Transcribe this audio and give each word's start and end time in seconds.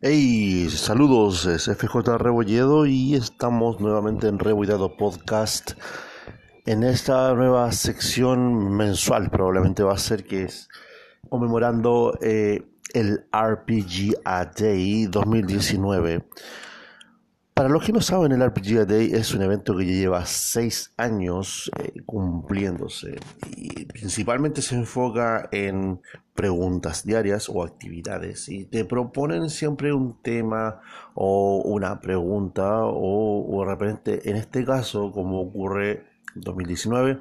Hey, 0.00 0.70
saludos, 0.70 1.44
es 1.46 1.64
FJ 1.64 2.18
Rebolledo 2.18 2.86
y 2.86 3.16
estamos 3.16 3.80
nuevamente 3.80 4.28
en 4.28 4.38
Rebolledo 4.38 4.96
Podcast 4.96 5.72
en 6.66 6.84
esta 6.84 7.34
nueva 7.34 7.72
sección 7.72 8.76
mensual, 8.76 9.28
probablemente 9.28 9.82
va 9.82 9.94
a 9.94 9.98
ser 9.98 10.22
que 10.22 10.44
es 10.44 10.68
conmemorando 11.28 12.16
eh, 12.22 12.62
el 12.94 13.24
RPG 13.32 14.20
A 14.24 14.44
Day 14.44 15.06
2019. 15.06 16.24
Para 17.58 17.70
los 17.70 17.84
que 17.84 17.92
no 17.92 18.00
saben, 18.00 18.30
el 18.30 18.48
RPG 18.48 18.86
Day 18.86 19.10
es 19.12 19.34
un 19.34 19.42
evento 19.42 19.76
que 19.76 19.84
lleva 19.84 20.24
seis 20.26 20.94
años 20.96 21.68
eh, 21.80 22.02
cumpliéndose. 22.06 23.18
Y 23.48 23.84
principalmente 23.86 24.62
se 24.62 24.76
enfoca 24.76 25.48
en 25.50 26.00
preguntas 26.34 27.04
diarias 27.04 27.48
o 27.48 27.64
actividades. 27.64 28.48
Y 28.48 28.66
te 28.66 28.84
proponen 28.84 29.50
siempre 29.50 29.92
un 29.92 30.22
tema 30.22 30.80
o 31.14 31.60
una 31.64 32.00
pregunta 32.00 32.82
o, 32.84 33.64
de 33.64 33.68
repente, 33.68 34.30
en 34.30 34.36
este 34.36 34.64
caso, 34.64 35.10
como 35.10 35.40
ocurre 35.40 36.04
en 36.36 36.42
2019, 36.42 37.18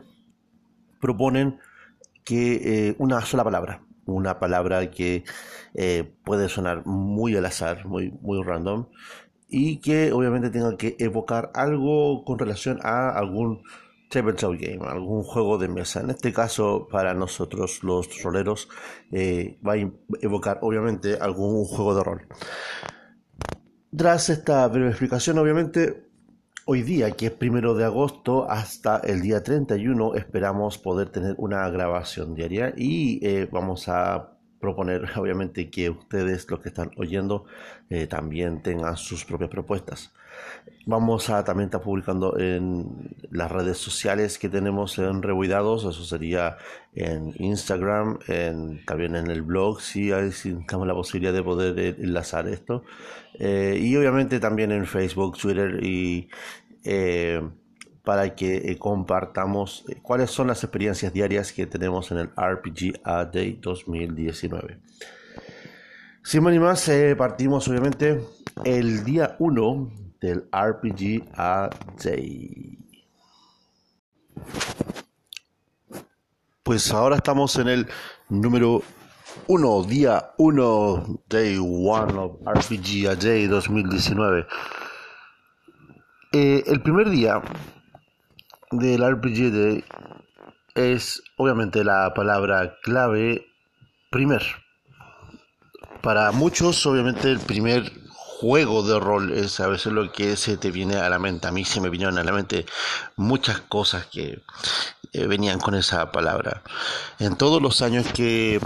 proponen 1.02 1.58
que 2.24 2.90
eh, 2.90 2.96
una 3.00 3.22
sola 3.22 3.44
palabra, 3.44 3.82
una 4.06 4.38
palabra 4.38 4.92
que 4.92 5.24
eh, 5.74 6.14
puede 6.24 6.48
sonar 6.48 6.86
muy 6.86 7.36
al 7.36 7.46
azar, 7.48 7.88
muy, 7.88 8.12
muy 8.22 8.44
random, 8.44 8.86
y 9.48 9.80
que 9.80 10.12
obviamente 10.12 10.50
tenga 10.50 10.76
que 10.78 10.96
evocar 11.00 11.52
algo 11.54 12.24
con 12.26 12.38
relación 12.38 12.80
a 12.84 13.10
algún 13.10 13.62
tabletop 14.10 14.56
game, 14.60 14.86
algún 14.86 15.24
juego 15.24 15.58
de 15.58 15.68
mesa. 15.68 16.02
En 16.02 16.10
este 16.10 16.34
caso, 16.34 16.88
para 16.90 17.14
nosotros 17.14 17.84
los 17.84 18.22
roleros, 18.22 18.70
eh, 19.12 19.58
va 19.66 19.74
a 19.74 19.92
evocar 20.22 20.60
obviamente 20.62 21.18
algún 21.20 21.66
juego 21.66 21.96
de 21.96 22.04
rol. 22.04 22.28
Tras 23.96 24.30
esta 24.30 24.68
breve 24.68 24.90
explicación, 24.90 25.38
obviamente, 25.40 26.08
hoy 26.66 26.84
día, 26.84 27.12
que 27.12 27.28
es 27.28 27.32
primero 27.32 27.74
de 27.74 27.86
agosto, 27.86 28.50
hasta 28.50 28.98
el 28.98 29.22
día 29.22 29.42
31, 29.44 30.16
esperamos 30.16 30.78
poder 30.78 31.10
tener 31.10 31.36
una 31.38 31.68
grabación 31.70 32.36
diaria 32.36 32.74
y 32.76 33.26
eh, 33.26 33.48
vamos 33.52 33.88
a 33.88 34.37
proponer, 34.60 35.10
obviamente, 35.18 35.70
que 35.70 35.90
ustedes, 35.90 36.50
los 36.50 36.60
que 36.60 36.70
están 36.70 36.92
oyendo, 36.98 37.46
eh, 37.90 38.08
también 38.08 38.62
tengan 38.62 38.98
sus 38.98 39.26
propias 39.26 39.50
propuestas. 39.50 40.14
Vamos 40.86 41.30
a 41.30 41.44
también 41.44 41.68
estar 41.68 41.82
publicando 41.82 42.38
en 42.40 43.16
las 43.32 43.52
redes 43.52 43.78
sociales 43.78 44.38
que 44.38 44.48
tenemos 44.48 44.98
en 45.00 45.22
Rebuidados, 45.22 45.84
eso 45.84 46.06
sería 46.06 46.58
en 46.96 47.34
Instagram, 47.40 48.20
en, 48.28 48.86
también 48.86 49.16
en 49.16 49.30
el 49.30 49.42
blog, 49.42 49.82
si 49.82 50.10
tenemos 50.10 50.88
la 50.88 50.94
posibilidad 50.94 51.34
de 51.34 51.44
poder 51.44 51.78
eh, 51.80 51.96
enlazar 52.00 52.48
esto, 52.48 52.84
eh, 53.40 53.78
y 53.82 53.96
obviamente 53.98 54.40
también 54.40 54.72
en 54.72 54.86
Facebook, 54.86 55.38
Twitter 55.38 55.84
y 55.84 56.30
para 58.08 58.34
que 58.36 58.78
compartamos 58.80 59.84
cuáles 60.02 60.32
son 60.32 60.48
las 60.48 60.64
experiencias 60.64 61.12
diarias 61.12 61.52
que 61.52 61.68
tenemos 61.68 62.10
en 62.10 62.20
el 62.20 62.28
RPG 62.28 63.02
A 63.04 63.26
Day 63.26 63.60
2019. 63.62 64.80
Sin 66.24 66.42
más 66.42 66.54
ni 66.54 66.60
más, 66.60 66.90
partimos 67.18 67.68
obviamente 67.68 68.24
el 68.64 69.04
día 69.04 69.36
1 69.40 69.92
del 70.22 70.48
RPG 70.54 71.26
A 71.36 71.70
Day. 72.02 72.78
Pues 76.64 76.90
ahora 76.94 77.18
estamos 77.18 77.58
en 77.58 77.68
el 77.68 77.88
número 78.30 78.84
1, 79.48 79.84
día 79.84 80.32
1, 80.38 81.24
Day 81.28 81.58
1 81.58 82.24
of 82.24 82.38
RPG 82.46 83.10
A 83.10 83.16
Day 83.16 83.48
2019. 83.48 84.48
Eh, 86.32 86.64
el 86.68 86.82
primer 86.82 87.10
día 87.10 87.42
del 88.72 89.04
RPG 89.10 89.84
es 90.76 91.24
obviamente 91.38 91.84
la 91.84 92.14
palabra 92.14 92.78
clave 92.84 93.48
primer. 94.12 94.44
Para 96.02 96.32
muchos, 96.32 96.86
obviamente, 96.86 97.32
el 97.32 97.40
primer 97.40 97.92
juego 98.40 98.84
de 98.84 99.00
rol 99.00 99.34
es 99.34 99.60
a 99.60 99.68
veces 99.68 99.92
lo 99.92 100.12
que 100.12 100.36
se 100.36 100.58
te 100.58 100.70
viene 100.70 100.98
a 100.98 101.10
la 101.10 101.18
mente. 101.18 101.48
A 101.48 101.52
mí 101.52 101.66
se 101.66 101.82
me 101.82 101.90
vinieron 101.90 102.18
a 102.20 102.24
la 102.24 102.32
mente 102.32 102.66
muchas 103.16 103.62
cosas 103.62 104.06
que 104.06 104.44
eh, 105.14 105.28
venían 105.28 105.60
con 105.60 105.74
esa 105.74 106.12
palabra. 106.12 106.62
En 107.20 107.36
todos 107.36 107.62
los 107.62 107.82
años 107.82 108.06
que 108.14 108.60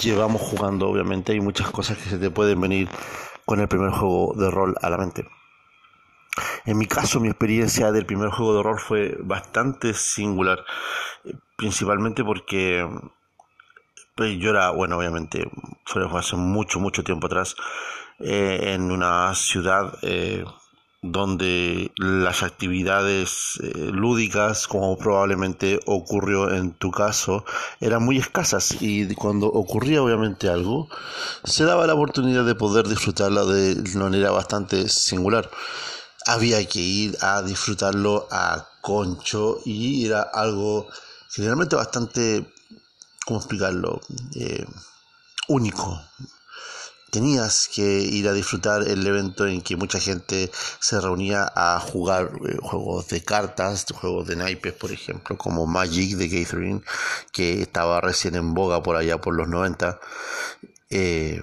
llevamos 0.00 0.40
jugando, 0.40 0.88
obviamente, 0.88 1.32
hay 1.32 1.40
muchas 1.40 1.70
cosas 1.70 1.98
que 1.98 2.08
se 2.08 2.18
te 2.18 2.30
pueden 2.30 2.60
venir 2.60 2.88
con 3.44 3.60
el 3.60 3.68
primer 3.68 3.90
juego 3.90 4.34
de 4.36 4.50
rol 4.50 4.76
a 4.80 4.90
la 4.90 4.98
mente. 4.98 5.26
En 6.64 6.78
mi 6.78 6.86
caso, 6.86 7.20
mi 7.20 7.28
experiencia 7.28 7.92
del 7.92 8.06
primer 8.06 8.30
juego 8.30 8.56
de 8.56 8.62
rol 8.62 8.78
fue 8.78 9.16
bastante 9.20 9.94
singular, 9.94 10.64
eh, 11.24 11.34
principalmente 11.56 12.24
porque 12.24 12.86
pues, 14.18 14.36
yo 14.38 14.50
era, 14.50 14.70
bueno, 14.70 14.98
obviamente, 14.98 15.48
fue 15.84 16.04
hace 16.18 16.36
mucho, 16.36 16.80
mucho 16.80 17.04
tiempo 17.04 17.26
atrás, 17.28 17.54
eh, 18.18 18.74
en 18.74 18.90
una 18.90 19.32
ciudad 19.36 19.96
eh, 20.02 20.44
donde 21.02 21.92
las 21.96 22.42
actividades 22.42 23.60
eh, 23.62 23.90
lúdicas, 23.92 24.66
como 24.66 24.98
probablemente 24.98 25.78
ocurrió 25.86 26.50
en 26.52 26.72
tu 26.72 26.90
caso, 26.90 27.44
eran 27.80 28.04
muy 28.04 28.18
escasas 28.18 28.76
y 28.80 29.14
cuando 29.14 29.46
ocurría 29.46 30.02
obviamente 30.02 30.48
algo, 30.48 30.88
se 31.44 31.64
daba 31.64 31.86
la 31.86 31.94
oportunidad 31.94 32.44
de 32.44 32.56
poder 32.56 32.88
disfrutarla 32.88 33.44
de 33.44 33.76
manera 33.96 34.32
bastante 34.32 34.88
singular. 34.88 35.48
Había 36.28 36.66
que 36.68 36.80
ir 36.80 37.16
a 37.20 37.42
disfrutarlo 37.42 38.28
a 38.30 38.68
concho 38.80 39.60
y 39.64 40.06
era 40.06 40.22
algo 40.22 40.86
generalmente 41.30 41.76
bastante, 41.76 42.46
¿cómo 43.24 43.40
explicarlo? 43.40 44.00
único, 45.48 45.98
tenías 47.10 47.68
que 47.68 47.82
ir 47.82 48.28
a 48.28 48.32
disfrutar 48.32 48.86
el 48.86 49.06
evento 49.06 49.46
en 49.46 49.62
que 49.62 49.76
mucha 49.76 49.98
gente 49.98 50.50
se 50.78 51.00
reunía 51.00 51.50
a 51.54 51.80
jugar 51.80 52.30
eh, 52.46 52.56
juegos 52.60 53.08
de 53.08 53.22
cartas, 53.22 53.86
juegos 53.94 54.26
de 54.28 54.36
naipes, 54.36 54.74
por 54.74 54.92
ejemplo, 54.92 55.36
como 55.38 55.66
Magic 55.66 56.16
de 56.16 56.28
Gathering, 56.28 56.84
que 57.32 57.62
estaba 57.62 58.00
recién 58.00 58.34
en 58.36 58.54
boga 58.54 58.82
por 58.82 58.96
allá 58.96 59.20
por 59.20 59.34
los 59.34 59.48
90. 59.48 59.98
Eh, 60.90 61.42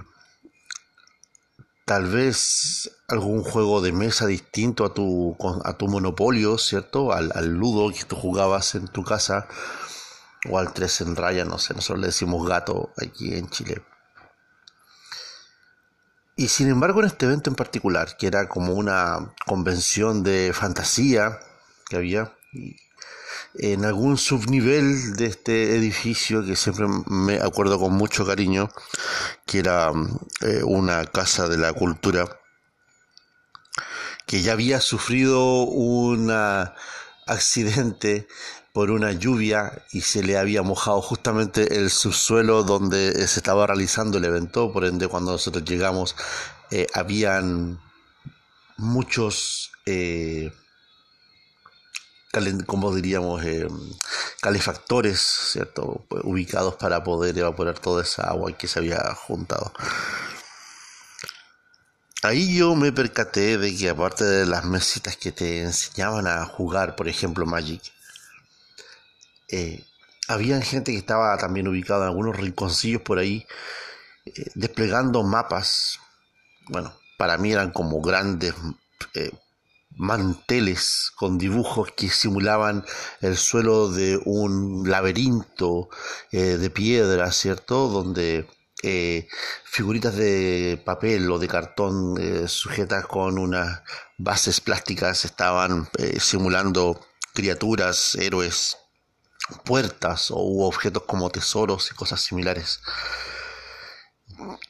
tal 1.86 2.08
vez 2.08 2.90
algún 3.08 3.42
juego 3.44 3.80
de 3.80 3.92
mesa 3.92 4.26
distinto 4.26 4.84
a 4.84 4.92
tu, 4.92 5.36
a 5.64 5.78
tu 5.78 5.86
monopolio, 5.86 6.58
¿cierto? 6.58 7.12
Al, 7.12 7.30
al 7.34 7.54
ludo 7.54 7.92
que 7.94 8.04
tú 8.04 8.16
jugabas 8.16 8.74
en 8.74 8.88
tu 8.88 9.04
casa, 9.04 9.46
o 10.50 10.58
al 10.58 10.72
3 10.72 11.00
en 11.02 11.16
raya, 11.16 11.44
no 11.44 11.58
sé, 11.58 11.74
nosotros 11.74 12.00
le 12.00 12.06
decimos 12.08 12.46
gato 12.46 12.92
aquí 13.00 13.34
en 13.34 13.48
Chile. 13.48 13.82
Y 16.34 16.48
sin 16.48 16.68
embargo, 16.68 17.00
en 17.00 17.06
este 17.06 17.26
evento 17.26 17.50
en 17.50 17.56
particular, 17.56 18.16
que 18.16 18.26
era 18.26 18.48
como 18.48 18.74
una 18.74 19.32
convención 19.46 20.24
de 20.24 20.52
fantasía 20.52 21.38
que 21.88 21.96
había, 21.96 22.36
en 23.54 23.84
algún 23.84 24.18
subnivel 24.18 25.16
de 25.16 25.26
este 25.26 25.76
edificio 25.76 26.44
que 26.44 26.56
siempre 26.56 26.86
me 27.06 27.36
acuerdo 27.40 27.78
con 27.78 27.92
mucho 27.92 28.26
cariño, 28.26 28.68
que 29.46 29.58
era 29.60 29.92
eh, 30.42 30.62
una 30.64 31.04
casa 31.06 31.48
de 31.48 31.58
la 31.58 31.72
cultura, 31.72 32.28
que 34.26 34.42
ya 34.42 34.52
había 34.52 34.80
sufrido 34.80 35.62
un 35.62 36.30
accidente 37.26 38.26
por 38.72 38.90
una 38.90 39.12
lluvia 39.12 39.84
y 39.90 40.02
se 40.02 40.22
le 40.22 40.36
había 40.36 40.62
mojado 40.62 41.00
justamente 41.00 41.78
el 41.78 41.88
subsuelo 41.90 42.62
donde 42.62 43.26
se 43.26 43.40
estaba 43.40 43.66
realizando 43.66 44.18
el 44.18 44.26
evento, 44.26 44.72
por 44.72 44.84
ende 44.84 45.08
cuando 45.08 45.32
nosotros 45.32 45.64
llegamos 45.64 46.14
eh, 46.70 46.86
habían 46.94 47.80
muchos, 48.76 49.72
eh, 49.86 50.52
como 52.66 52.94
diríamos, 52.94 53.42
calefactores, 54.40 55.20
¿cierto? 55.20 56.04
Pues, 56.08 56.22
ubicados 56.24 56.76
para 56.76 57.02
poder 57.02 57.38
evaporar 57.38 57.78
toda 57.78 58.02
esa 58.02 58.24
agua 58.24 58.52
que 58.52 58.68
se 58.68 58.78
había 58.78 59.00
juntado. 59.14 59.72
Ahí 62.22 62.56
yo 62.56 62.74
me 62.74 62.92
percaté 62.92 63.56
de 63.56 63.76
que 63.76 63.88
aparte 63.88 64.24
de 64.24 64.46
las 64.46 64.64
mesitas 64.64 65.16
que 65.16 65.32
te 65.32 65.62
enseñaban 65.62 66.26
a 66.26 66.44
jugar, 66.44 66.96
por 66.96 67.08
ejemplo, 67.08 67.46
Magic, 67.46 67.82
eh, 69.48 69.84
había 70.26 70.60
gente 70.60 70.92
que 70.92 70.98
estaba 70.98 71.36
también 71.38 71.68
ubicada 71.68 72.04
en 72.04 72.08
algunos 72.08 72.36
rinconcillos 72.36 73.02
por 73.02 73.18
ahí, 73.18 73.46
eh, 74.24 74.50
desplegando 74.54 75.22
mapas. 75.22 76.00
Bueno, 76.68 76.98
para 77.16 77.38
mí 77.38 77.52
eran 77.52 77.70
como 77.70 78.00
grandes 78.00 78.54
eh, 79.14 79.30
manteles 79.96 81.10
con 81.16 81.38
dibujos 81.38 81.90
que 81.96 82.08
simulaban 82.08 82.84
el 83.20 83.36
suelo 83.36 83.88
de 83.90 84.20
un 84.24 84.88
laberinto 84.88 85.88
de 86.30 86.70
piedra, 86.70 87.32
¿cierto? 87.32 87.88
Donde 87.88 88.46
eh, 88.82 89.26
figuritas 89.64 90.14
de 90.16 90.80
papel 90.84 91.30
o 91.30 91.38
de 91.38 91.48
cartón 91.48 92.16
eh, 92.20 92.46
sujetas 92.46 93.06
con 93.06 93.38
unas 93.38 93.82
bases 94.18 94.60
plásticas 94.60 95.24
estaban 95.24 95.88
eh, 95.98 96.20
simulando 96.20 97.00
criaturas, 97.32 98.16
héroes, 98.16 98.76
puertas 99.64 100.30
o 100.30 100.66
objetos 100.66 101.04
como 101.04 101.30
tesoros 101.30 101.90
y 101.90 101.94
cosas 101.94 102.20
similares. 102.20 102.80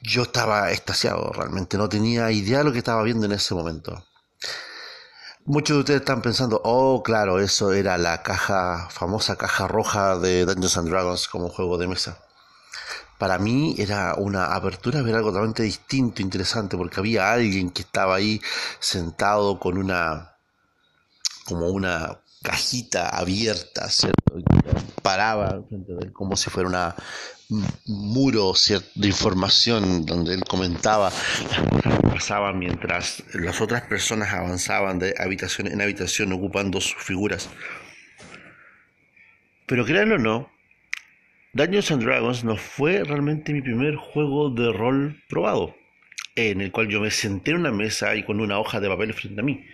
Yo 0.01 0.23
estaba 0.23 0.71
extasiado, 0.71 1.31
realmente 1.33 1.77
no 1.77 1.89
tenía 1.89 2.31
idea 2.31 2.59
de 2.59 2.63
lo 2.63 2.71
que 2.71 2.79
estaba 2.79 3.03
viendo 3.03 3.25
en 3.25 3.33
ese 3.33 3.53
momento. 3.53 4.05
Muchos 5.47 5.77
de 5.77 5.79
ustedes 5.79 6.01
están 6.01 6.21
pensando, 6.21 6.61
oh, 6.63 7.01
claro, 7.01 7.39
eso 7.39 7.73
era 7.73 7.97
la 7.97 8.21
caja, 8.21 8.87
famosa 8.91 9.37
caja 9.37 9.67
roja 9.67 10.19
de 10.19 10.45
Dungeons 10.45 10.77
and 10.77 10.89
Dragons 10.89 11.27
como 11.27 11.49
juego 11.49 11.77
de 11.79 11.87
mesa 11.87 12.19
para 13.17 13.39
mí 13.39 13.75
era 13.77 14.15
una 14.15 14.53
apertura 14.53 15.01
ver 15.01 15.15
algo 15.15 15.29
totalmente 15.29 15.63
distinto, 15.63 16.21
interesante, 16.21 16.77
porque 16.77 16.99
había 16.99 17.31
alguien 17.31 17.71
que 17.71 17.81
estaba 17.81 18.15
ahí 18.15 18.39
sentado 18.79 19.59
con 19.59 19.77
una, 19.77 20.35
como 21.45 21.67
una 21.69 22.19
cajita 22.43 23.09
abierta, 23.09 23.89
¿cierto? 23.89 24.35
paraba 25.01 25.63
como 26.13 26.35
si 26.35 26.49
fuera 26.49 26.69
una 26.69 26.95
muro 27.85 28.53
de 28.95 29.07
información 29.07 30.05
donde 30.05 30.33
él 30.33 30.43
comentaba 30.43 31.09
las 31.09 31.69
cosas 31.69 31.99
que 31.99 32.07
pasaban 32.07 32.59
mientras 32.59 33.23
las 33.33 33.61
otras 33.61 33.83
personas 33.83 34.33
avanzaban 34.33 34.99
de 34.99 35.13
habitación 35.17 35.67
en 35.67 35.81
habitación 35.81 36.33
ocupando 36.33 36.81
sus 36.81 37.01
figuras. 37.01 37.49
Pero 39.65 39.85
créanlo 39.85 40.15
o 40.15 40.19
no, 40.19 40.51
Dungeons 41.53 41.91
and 41.91 42.03
Dragons 42.03 42.43
no 42.43 42.57
fue 42.57 43.03
realmente 43.03 43.53
mi 43.53 43.61
primer 43.61 43.95
juego 43.95 44.49
de 44.49 44.71
rol 44.71 45.23
probado, 45.27 45.75
en 46.35 46.61
el 46.61 46.71
cual 46.71 46.87
yo 46.87 46.99
me 46.99 47.11
senté 47.11 47.51
en 47.51 47.57
una 47.57 47.71
mesa 47.71 48.15
y 48.15 48.23
con 48.23 48.39
una 48.39 48.59
hoja 48.59 48.79
de 48.79 48.89
papel 48.89 49.13
frente 49.13 49.41
a 49.41 49.43
mí. 49.43 49.65